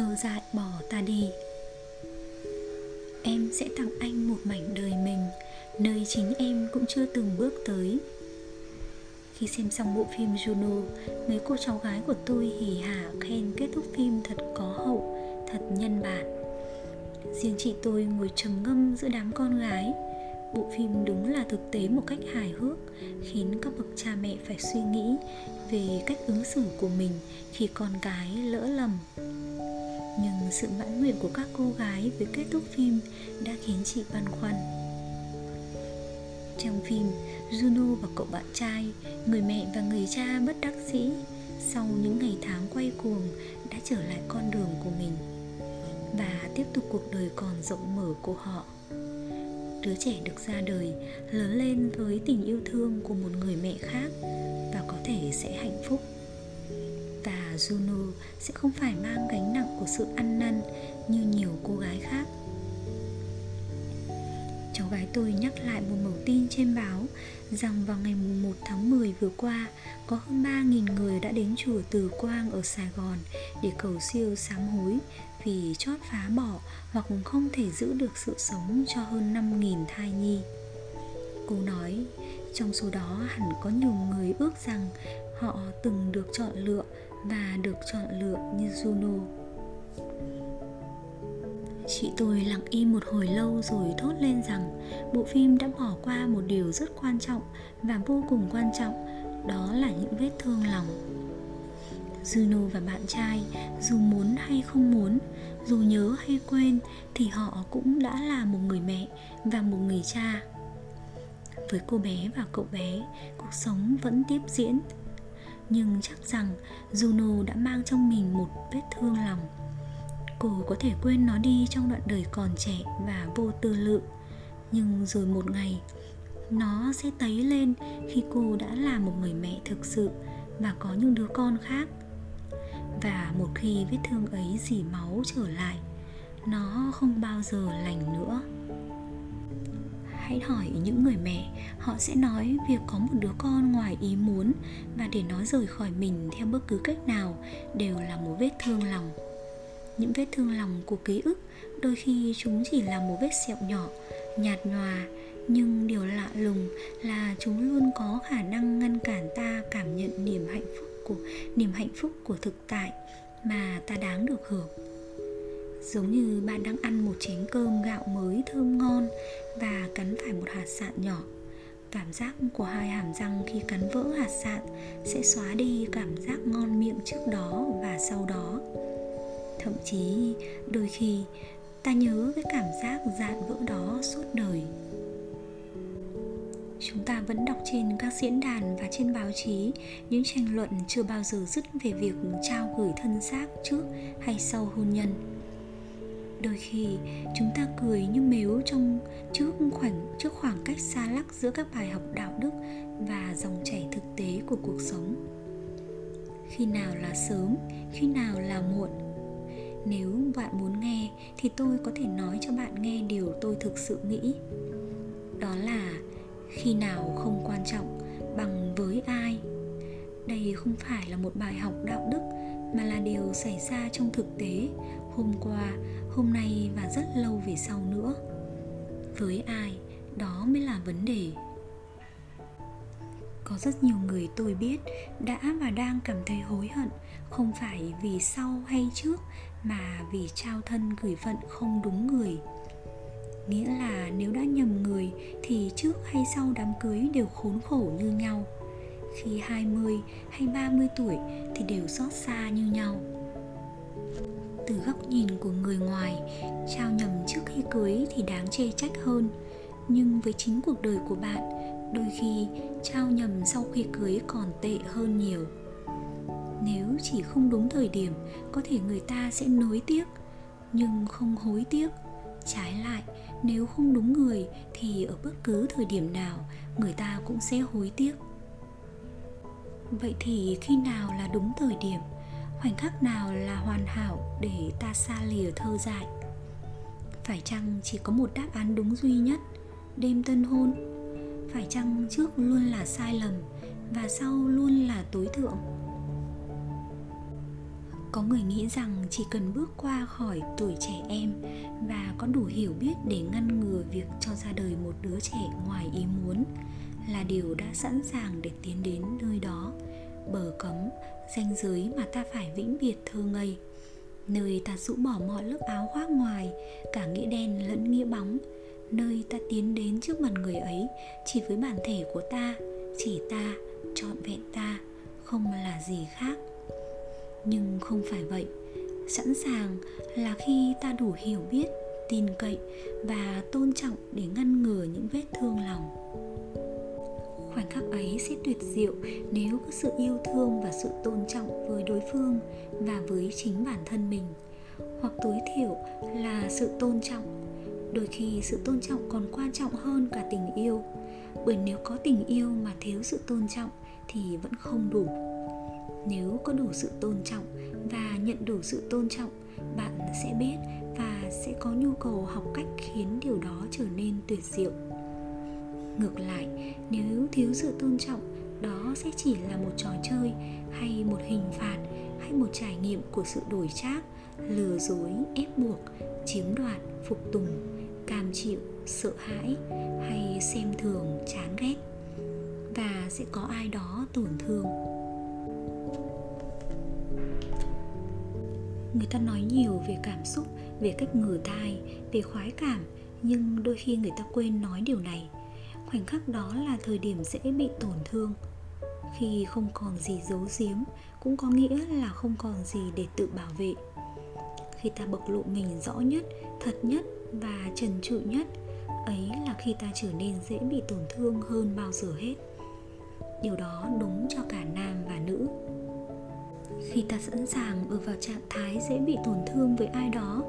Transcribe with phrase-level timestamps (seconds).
[0.00, 1.30] thơ dại bỏ ta đi
[3.22, 5.18] em sẽ tặng anh một mảnh đời mình
[5.78, 7.98] nơi chính em cũng chưa từng bước tới
[9.34, 10.82] khi xem xong bộ phim Juno,
[11.28, 15.18] mấy cô cháu gái của tôi hỉ hả khen kết thúc phim thật có hậu,
[15.52, 16.42] thật nhân bản.
[17.42, 19.92] Riêng chị tôi ngồi trầm ngâm giữa đám con gái.
[20.54, 22.78] Bộ phim đúng là thực tế một cách hài hước,
[23.22, 25.16] khiến các bậc cha mẹ phải suy nghĩ
[25.70, 27.12] về cách ứng xử của mình
[27.52, 28.98] khi con cái lỡ lầm.
[30.18, 33.00] Nhưng sự mãn nguyện của các cô gái với kết thúc phim
[33.44, 34.54] đã khiến chị băn khoăn.
[36.58, 37.06] Trong phim,
[37.50, 38.86] Juno và cậu bạn trai,
[39.26, 41.10] người mẹ và người cha bất đắc dĩ
[41.74, 43.22] sau những ngày tháng quay cuồng
[43.70, 45.12] đã trở lại con đường của mình
[46.18, 48.64] và tiếp tục cuộc đời còn rộng mở của họ.
[49.82, 50.92] Đứa trẻ được ra đời,
[51.30, 54.10] lớn lên với tình yêu thương của một người mẹ khác
[54.74, 56.00] và có thể sẽ hạnh phúc.
[57.60, 60.62] Juno sẽ không phải mang gánh nặng của sự ăn năn
[61.08, 62.26] như nhiều cô gái khác
[64.74, 67.04] cháu gái tôi nhắc lại một mẩu tin trên báo
[67.50, 69.66] rằng vào ngày 1 tháng 10 vừa qua
[70.06, 73.18] có hơn 3.000 người đã đến chùa Từ Quang ở Sài Gòn
[73.62, 74.98] để cầu siêu sám hối
[75.44, 76.60] vì chót phá bỏ
[76.92, 80.40] hoặc không thể giữ được sự sống cho hơn 5.000 thai nhi.
[81.48, 82.04] Cô nói,
[82.54, 84.88] trong số đó hẳn có nhiều người ước rằng
[85.40, 86.82] họ từng được chọn lựa
[87.24, 89.20] và được chọn lựa như Juno.
[91.86, 94.80] Chị tôi lặng im một hồi lâu rồi thốt lên rằng
[95.14, 97.42] bộ phim đã bỏ qua một điều rất quan trọng
[97.82, 99.06] và vô cùng quan trọng,
[99.46, 100.86] đó là những vết thương lòng.
[102.24, 103.42] Juno và bạn trai
[103.80, 105.18] dù muốn hay không muốn,
[105.66, 106.78] dù nhớ hay quên
[107.14, 109.08] thì họ cũng đã là một người mẹ
[109.44, 110.42] và một người cha.
[111.70, 113.02] Với cô bé và cậu bé,
[113.38, 114.78] cuộc sống vẫn tiếp diễn.
[115.70, 116.48] Nhưng chắc rằng
[116.92, 119.38] Juno đã mang trong mình một vết thương lòng.
[120.38, 124.00] Cô có thể quên nó đi trong đoạn đời còn trẻ và vô tư lự.
[124.72, 125.80] Nhưng rồi một ngày,
[126.50, 127.74] nó sẽ tấy lên
[128.08, 130.10] khi cô đã là một người mẹ thực sự
[130.58, 131.88] và có những đứa con khác.
[133.02, 135.76] Và một khi vết thương ấy dỉ máu trở lại,
[136.46, 138.40] nó không bao giờ lành nữa
[140.30, 144.16] hãy hỏi những người mẹ, họ sẽ nói việc có một đứa con ngoài ý
[144.16, 144.52] muốn
[144.96, 148.50] và để nó rời khỏi mình theo bất cứ cách nào đều là một vết
[148.64, 149.10] thương lòng.
[149.98, 151.38] Những vết thương lòng của ký ức
[151.82, 153.88] đôi khi chúng chỉ là một vết sẹo nhỏ,
[154.38, 155.06] nhạt nhòa,
[155.48, 156.68] nhưng điều lạ lùng
[157.02, 161.16] là chúng luôn có khả năng ngăn cản ta cảm nhận niềm hạnh phúc của,
[161.56, 162.92] niềm hạnh phúc của thực tại
[163.44, 164.68] mà ta đáng được hưởng
[165.82, 169.08] giống như bạn đang ăn một chén cơm gạo mới thơm ngon
[169.60, 171.22] và cắn phải một hạt sạn nhỏ.
[171.90, 174.60] Cảm giác của hai hàm răng khi cắn vỡ hạt sạn
[175.04, 178.60] sẽ xóa đi cảm giác ngon miệng trước đó và sau đó.
[179.58, 180.34] Thậm chí,
[180.70, 181.20] đôi khi,
[181.82, 184.62] ta nhớ cái cảm giác dạn vỡ đó suốt đời.
[186.80, 189.72] Chúng ta vẫn đọc trên các diễn đàn và trên báo chí
[190.10, 192.14] những tranh luận chưa bao giờ dứt về việc
[192.48, 193.82] trao gửi thân xác trước
[194.20, 195.39] hay sau hôn nhân
[196.42, 196.88] đôi khi
[197.34, 198.98] chúng ta cười như mếu trong
[199.32, 202.50] trước khoảng trước khoảng cách xa lắc giữa các bài học đạo đức
[203.08, 205.26] và dòng chảy thực tế của cuộc sống.
[206.48, 207.56] Khi nào là sớm,
[207.92, 208.88] khi nào là muộn?
[209.86, 213.78] Nếu bạn muốn nghe, thì tôi có thể nói cho bạn nghe điều tôi thực
[213.78, 214.34] sự nghĩ.
[215.38, 215.92] Đó là,
[216.48, 218.00] khi nào không quan trọng,
[218.36, 219.38] bằng với ai?
[220.26, 222.20] Đây không phải là một bài học đạo đức,
[222.74, 224.68] mà là điều xảy ra trong thực tế
[225.20, 225.72] hôm qua,
[226.16, 228.14] hôm nay và rất lâu về sau nữa.
[229.18, 229.78] Với ai,
[230.16, 231.32] đó mới là vấn đề.
[233.44, 234.80] Có rất nhiều người tôi biết
[235.20, 236.88] đã và đang cảm thấy hối hận,
[237.30, 239.20] không phải vì sau hay trước
[239.62, 242.38] mà vì trao thân gửi phận không đúng người.
[243.48, 245.10] Nghĩa là nếu đã nhầm người
[245.42, 248.44] thì trước hay sau đám cưới đều khốn khổ như nhau.
[249.22, 249.96] Khi 20
[250.30, 251.16] hay 30 tuổi
[251.54, 253.00] thì đều xót xa như nhau
[254.70, 256.22] từ góc nhìn của người ngoài,
[256.76, 259.28] trao nhầm trước khi cưới thì đáng chê trách hơn.
[259.88, 261.50] Nhưng với chính cuộc đời của bạn,
[261.94, 262.48] đôi khi
[262.82, 265.46] trao nhầm sau khi cưới còn tệ hơn nhiều.
[266.62, 268.12] Nếu chỉ không đúng thời điểm,
[268.52, 270.04] có thể người ta sẽ nối tiếc,
[270.72, 271.88] nhưng không hối tiếc.
[272.46, 273.02] Trái lại,
[273.42, 276.38] nếu không đúng người thì ở bất cứ thời điểm nào,
[276.78, 278.12] người ta cũng sẽ hối tiếc.
[279.90, 282.00] Vậy thì khi nào là đúng thời điểm?
[282.60, 286.06] Khoảnh khắc nào là hoàn hảo để ta xa lìa thơ dại?
[287.24, 289.40] Phải chăng chỉ có một đáp án đúng duy nhất,
[289.96, 290.72] đêm tân hôn?
[291.52, 293.32] Phải chăng trước luôn là sai lầm
[293.90, 295.56] và sau luôn là tối thượng?
[298.12, 301.32] Có người nghĩ rằng chỉ cần bước qua khỏi tuổi trẻ em
[301.88, 305.50] và có đủ hiểu biết để ngăn ngừa việc cho ra đời một đứa trẻ
[305.66, 306.44] ngoài ý muốn
[307.08, 309.72] là điều đã sẵn sàng để tiến đến nơi đó
[310.32, 310.74] bờ cấm
[311.36, 313.56] ranh giới mà ta phải vĩnh biệt thơ ngây.
[314.28, 316.50] Nơi ta rũ bỏ mọi lớp áo khoác ngoài,
[316.92, 318.38] cả nghĩa đen lẫn nghĩa bóng.
[318.90, 320.86] Nơi ta tiến đến trước mặt người ấy,
[321.26, 322.54] chỉ với bản thể của ta,
[322.98, 323.54] chỉ ta,
[323.94, 324.80] trọn vẹn ta,
[325.24, 326.38] không là gì khác.
[327.44, 328.46] Nhưng không phải vậy.
[329.08, 329.76] Sẵn sàng
[330.16, 331.66] là khi ta đủ hiểu biết,
[332.08, 332.58] tin cậy
[333.04, 335.99] và tôn trọng để ngăn ngừa những vết thương lòng
[337.54, 338.92] khoảnh khắc ấy sẽ tuyệt diệu
[339.32, 342.38] nếu có sự yêu thương và sự tôn trọng với đối phương
[342.72, 344.24] và với chính bản thân mình.
[345.00, 345.76] Hoặc tối thiểu
[346.14, 347.46] là sự tôn trọng.
[347.92, 350.82] Đôi khi sự tôn trọng còn quan trọng hơn cả tình yêu,
[351.46, 353.70] bởi nếu có tình yêu mà thiếu sự tôn trọng
[354.08, 355.06] thì vẫn không đủ.
[356.08, 357.44] Nếu có đủ sự tôn trọng
[357.90, 359.30] và nhận đủ sự tôn trọng,
[359.76, 360.56] bạn sẽ biết
[360.98, 364.70] và sẽ có nhu cầu học cách khiến điều đó trở nên tuyệt diệu
[366.00, 368.20] ngược lại, nếu thiếu sự tôn trọng,
[368.60, 370.32] đó sẽ chỉ là một trò chơi
[370.70, 371.78] hay một hình phạt
[372.20, 374.04] hay một trải nghiệm của sự đổi trác,
[374.48, 375.80] lừa dối, ép buộc,
[376.26, 377.46] chiếm đoạt, phục tùng,
[378.06, 379.56] cam chịu, sợ hãi
[380.00, 381.74] hay xem thường, chán ghét.
[382.74, 384.64] Và sẽ có ai đó tổn thương.
[388.94, 390.46] Người ta nói nhiều về cảm xúc,
[390.80, 391.80] về cách ngửa thai
[392.12, 392.84] về khoái cảm,
[393.22, 395.28] nhưng đôi khi người ta quên nói điều này
[395.90, 398.32] khoảnh khắc đó là thời điểm dễ bị tổn thương.
[399.18, 400.76] Khi không còn gì giấu giếm,
[401.20, 403.74] cũng có nghĩa là không còn gì để tự bảo vệ.
[404.80, 406.24] Khi ta bộc lộ mình rõ nhất,
[406.60, 408.46] thật nhất và trần trụi nhất,
[409.06, 412.34] ấy là khi ta trở nên dễ bị tổn thương hơn bao giờ hết.
[413.42, 415.48] Điều đó đúng cho cả nam và nữ.
[416.92, 420.42] Khi ta sẵn sàng ở vào trạng thái dễ bị tổn thương với ai đó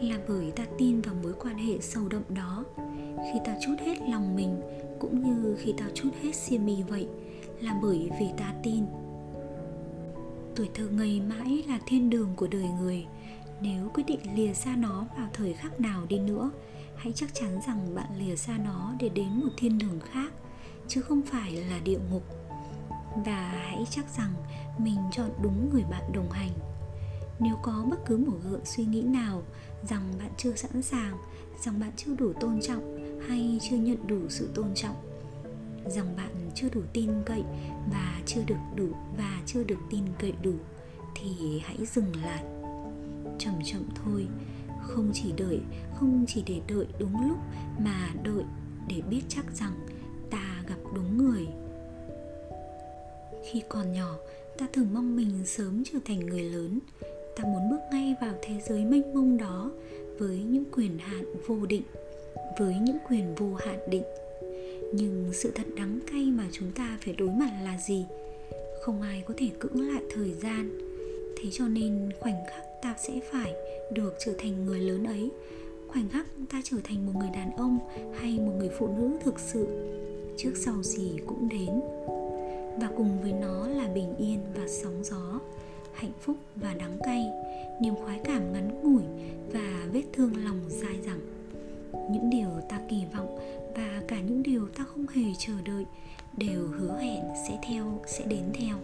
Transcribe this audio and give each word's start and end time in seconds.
là 0.00 0.18
bởi 0.28 0.50
ta 0.56 0.66
tin 0.78 1.00
vào 1.00 1.14
mối 1.22 1.32
quan 1.40 1.58
hệ 1.58 1.78
sâu 1.80 2.08
đậm 2.08 2.22
đó. 2.28 2.64
Khi 3.16 3.40
ta 3.44 3.56
chút 3.66 3.74
hết 3.80 3.96
lòng 4.08 4.36
mình 4.36 4.60
cũng 5.00 5.22
như 5.22 5.56
khi 5.60 5.74
ta 5.78 5.84
chút 5.94 6.10
hết 6.22 6.34
xiêm 6.34 6.66
mì 6.66 6.82
vậy 6.82 7.08
là 7.60 7.78
bởi 7.82 8.10
vì 8.20 8.26
ta 8.36 8.54
tin. 8.62 8.84
Tuổi 10.56 10.68
thơ 10.74 10.88
ngây 10.88 11.20
mãi 11.20 11.64
là 11.68 11.78
thiên 11.86 12.10
đường 12.10 12.30
của 12.36 12.46
đời 12.46 12.68
người. 12.80 13.06
Nếu 13.60 13.90
quyết 13.94 14.04
định 14.06 14.20
lìa 14.34 14.54
xa 14.54 14.76
nó 14.76 15.06
vào 15.16 15.28
thời 15.32 15.52
khắc 15.52 15.80
nào 15.80 16.06
đi 16.08 16.18
nữa, 16.18 16.50
hãy 16.96 17.12
chắc 17.12 17.34
chắn 17.34 17.60
rằng 17.66 17.94
bạn 17.94 18.06
lìa 18.18 18.36
xa 18.36 18.58
nó 18.64 18.94
để 19.00 19.08
đến 19.08 19.40
một 19.40 19.50
thiên 19.56 19.78
đường 19.78 20.00
khác, 20.12 20.32
chứ 20.88 21.02
không 21.02 21.22
phải 21.22 21.52
là 21.52 21.78
địa 21.84 21.98
ngục. 22.10 22.22
Và 23.26 23.48
hãy 23.48 23.84
chắc 23.90 24.04
rằng 24.18 24.32
mình 24.78 24.98
chọn 25.12 25.30
đúng 25.42 25.70
người 25.72 25.84
bạn 25.90 26.12
đồng 26.12 26.30
hành. 26.30 26.52
Nếu 27.40 27.56
có 27.62 27.84
bất 27.90 27.96
cứ 28.06 28.16
một 28.16 28.36
gợn 28.50 28.60
suy 28.64 28.84
nghĩ 28.84 29.02
nào 29.02 29.42
rằng 29.88 30.12
bạn 30.18 30.30
chưa 30.36 30.52
sẵn 30.56 30.82
sàng, 30.82 31.16
rằng 31.64 31.80
bạn 31.80 31.90
chưa 31.96 32.14
đủ 32.14 32.32
tôn 32.40 32.60
trọng 32.60 32.97
hay 33.26 33.58
chưa 33.70 33.76
nhận 33.76 34.06
đủ 34.06 34.18
sự 34.28 34.48
tôn 34.54 34.74
trọng? 34.74 34.96
Rằng 35.86 36.16
bạn 36.16 36.50
chưa 36.54 36.68
đủ 36.74 36.80
tin 36.92 37.10
cậy 37.26 37.42
và 37.92 38.20
chưa 38.26 38.42
được 38.46 38.54
đủ, 38.76 38.88
và 39.18 39.42
chưa 39.46 39.64
được 39.64 39.78
tin 39.90 40.04
cậy 40.18 40.32
đủ, 40.42 40.54
thì 41.14 41.60
hãy 41.64 41.76
dừng 41.86 42.12
lại. 42.24 42.44
Chậm 43.38 43.54
chậm 43.64 43.82
thôi, 44.04 44.26
không 44.82 45.10
chỉ 45.14 45.32
đợi, 45.36 45.60
không 45.94 46.24
chỉ 46.28 46.42
để 46.46 46.60
đợi 46.68 46.86
đúng 46.98 47.28
lúc 47.28 47.38
mà 47.78 48.10
đợi 48.22 48.44
để 48.88 49.02
biết 49.10 49.22
chắc 49.28 49.44
rằng 49.54 49.72
ta 50.30 50.62
gặp 50.68 50.78
đúng 50.94 51.18
người. 51.18 51.46
Khi 53.44 53.62
còn 53.68 53.92
nhỏ, 53.92 54.16
ta 54.58 54.66
thường 54.72 54.88
mong 54.94 55.16
mình 55.16 55.46
sớm 55.46 55.82
trở 55.92 55.98
thành 56.04 56.20
người 56.20 56.42
lớn. 56.42 56.78
Ta 57.36 57.44
muốn 57.44 57.70
bước 57.70 57.80
ngay 57.92 58.14
vào 58.20 58.34
thế 58.42 58.60
giới 58.68 58.84
mênh 58.84 59.14
mông 59.14 59.36
đó 59.36 59.70
với 60.18 60.38
những 60.38 60.64
quyền 60.72 60.98
hạn 60.98 61.24
vô 61.46 61.66
định 61.66 61.82
với 62.58 62.74
những 62.74 62.98
quyền 63.08 63.34
vô 63.34 63.54
hạn 63.54 63.78
định. 63.88 64.02
Nhưng 64.94 65.30
sự 65.32 65.52
thật 65.54 65.66
đắng 65.76 66.00
cay 66.12 66.24
mà 66.24 66.44
chúng 66.52 66.72
ta 66.72 66.98
phải 67.04 67.14
đối 67.14 67.30
mặt 67.30 67.50
là 67.64 67.78
gì? 67.86 68.06
Không 68.80 69.02
ai 69.02 69.22
có 69.26 69.34
thể 69.36 69.50
cưỡng 69.58 69.80
lại 69.92 70.02
thời 70.14 70.32
gian. 70.32 70.78
Thế 71.36 71.50
cho 71.52 71.68
nên 71.68 72.10
khoảnh 72.20 72.46
khắc 72.50 72.64
ta 72.82 72.94
sẽ 73.08 73.20
phải 73.32 73.54
được 73.92 74.14
trở 74.18 74.32
thành 74.38 74.66
người 74.66 74.80
lớn 74.80 75.04
ấy. 75.04 75.30
Khoảnh 75.88 76.08
khắc 76.08 76.26
ta 76.50 76.60
trở 76.64 76.76
thành 76.84 77.06
một 77.06 77.12
người 77.18 77.30
đàn 77.34 77.56
ông 77.56 77.78
hay 78.20 78.38
một 78.38 78.52
người 78.58 78.70
phụ 78.78 78.88
nữ 78.96 79.10
thực 79.24 79.38
sự, 79.38 79.66
trước 80.36 80.52
sau 80.54 80.82
gì 80.82 81.12
cũng 81.26 81.48
đến. 81.48 81.80
Và 82.80 82.88
cùng 82.96 83.22
với 83.22 83.32
nó 83.32 83.68
là 83.68 83.88
bình 83.94 84.14
yên 84.18 84.40
và 84.54 84.68
sóng 84.68 85.04
gió, 85.04 85.40
hạnh 85.92 86.12
phúc 86.20 86.36
và 86.56 86.74
đắng 86.74 86.98
cay, 87.04 87.26
niềm 87.82 87.94
khoái 87.94 88.20
cảm 88.24 88.52
ngắn 88.52 88.80
ngủi 88.82 89.02
và 89.52 89.86
vết 89.92 90.02
thương 90.12 90.44
lòng 90.44 90.60
dai 90.68 90.98
dẳng 91.06 91.37
những 92.10 92.30
điều 92.30 92.48
ta 92.68 92.80
kỳ 92.88 93.04
vọng 93.16 93.38
và 93.76 94.02
cả 94.08 94.20
những 94.20 94.42
điều 94.42 94.68
ta 94.68 94.84
không 94.84 95.06
hề 95.14 95.22
chờ 95.38 95.52
đợi 95.64 95.84
đều 96.36 96.66
hứa 96.78 96.98
hẹn 96.98 97.24
sẽ 97.48 97.58
theo, 97.68 98.00
sẽ 98.06 98.24
đến 98.24 98.44
theo. 98.54 98.76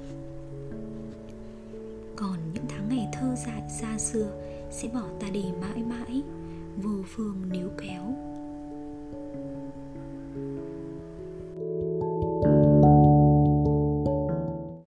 Còn 2.17 2.39
những 2.55 2.65
tháng 2.69 2.89
ngày 2.89 3.09
thơ 3.13 3.35
dại 3.47 3.63
xa 3.81 3.99
xưa 3.99 4.31
sẽ 4.71 4.89
bỏ 4.89 5.03
ta 5.21 5.31
đi 5.31 5.45
mãi 5.61 5.83
mãi, 5.83 6.23
vô 6.77 7.03
phương 7.07 7.49
níu 7.53 7.69
kéo. 7.83 8.34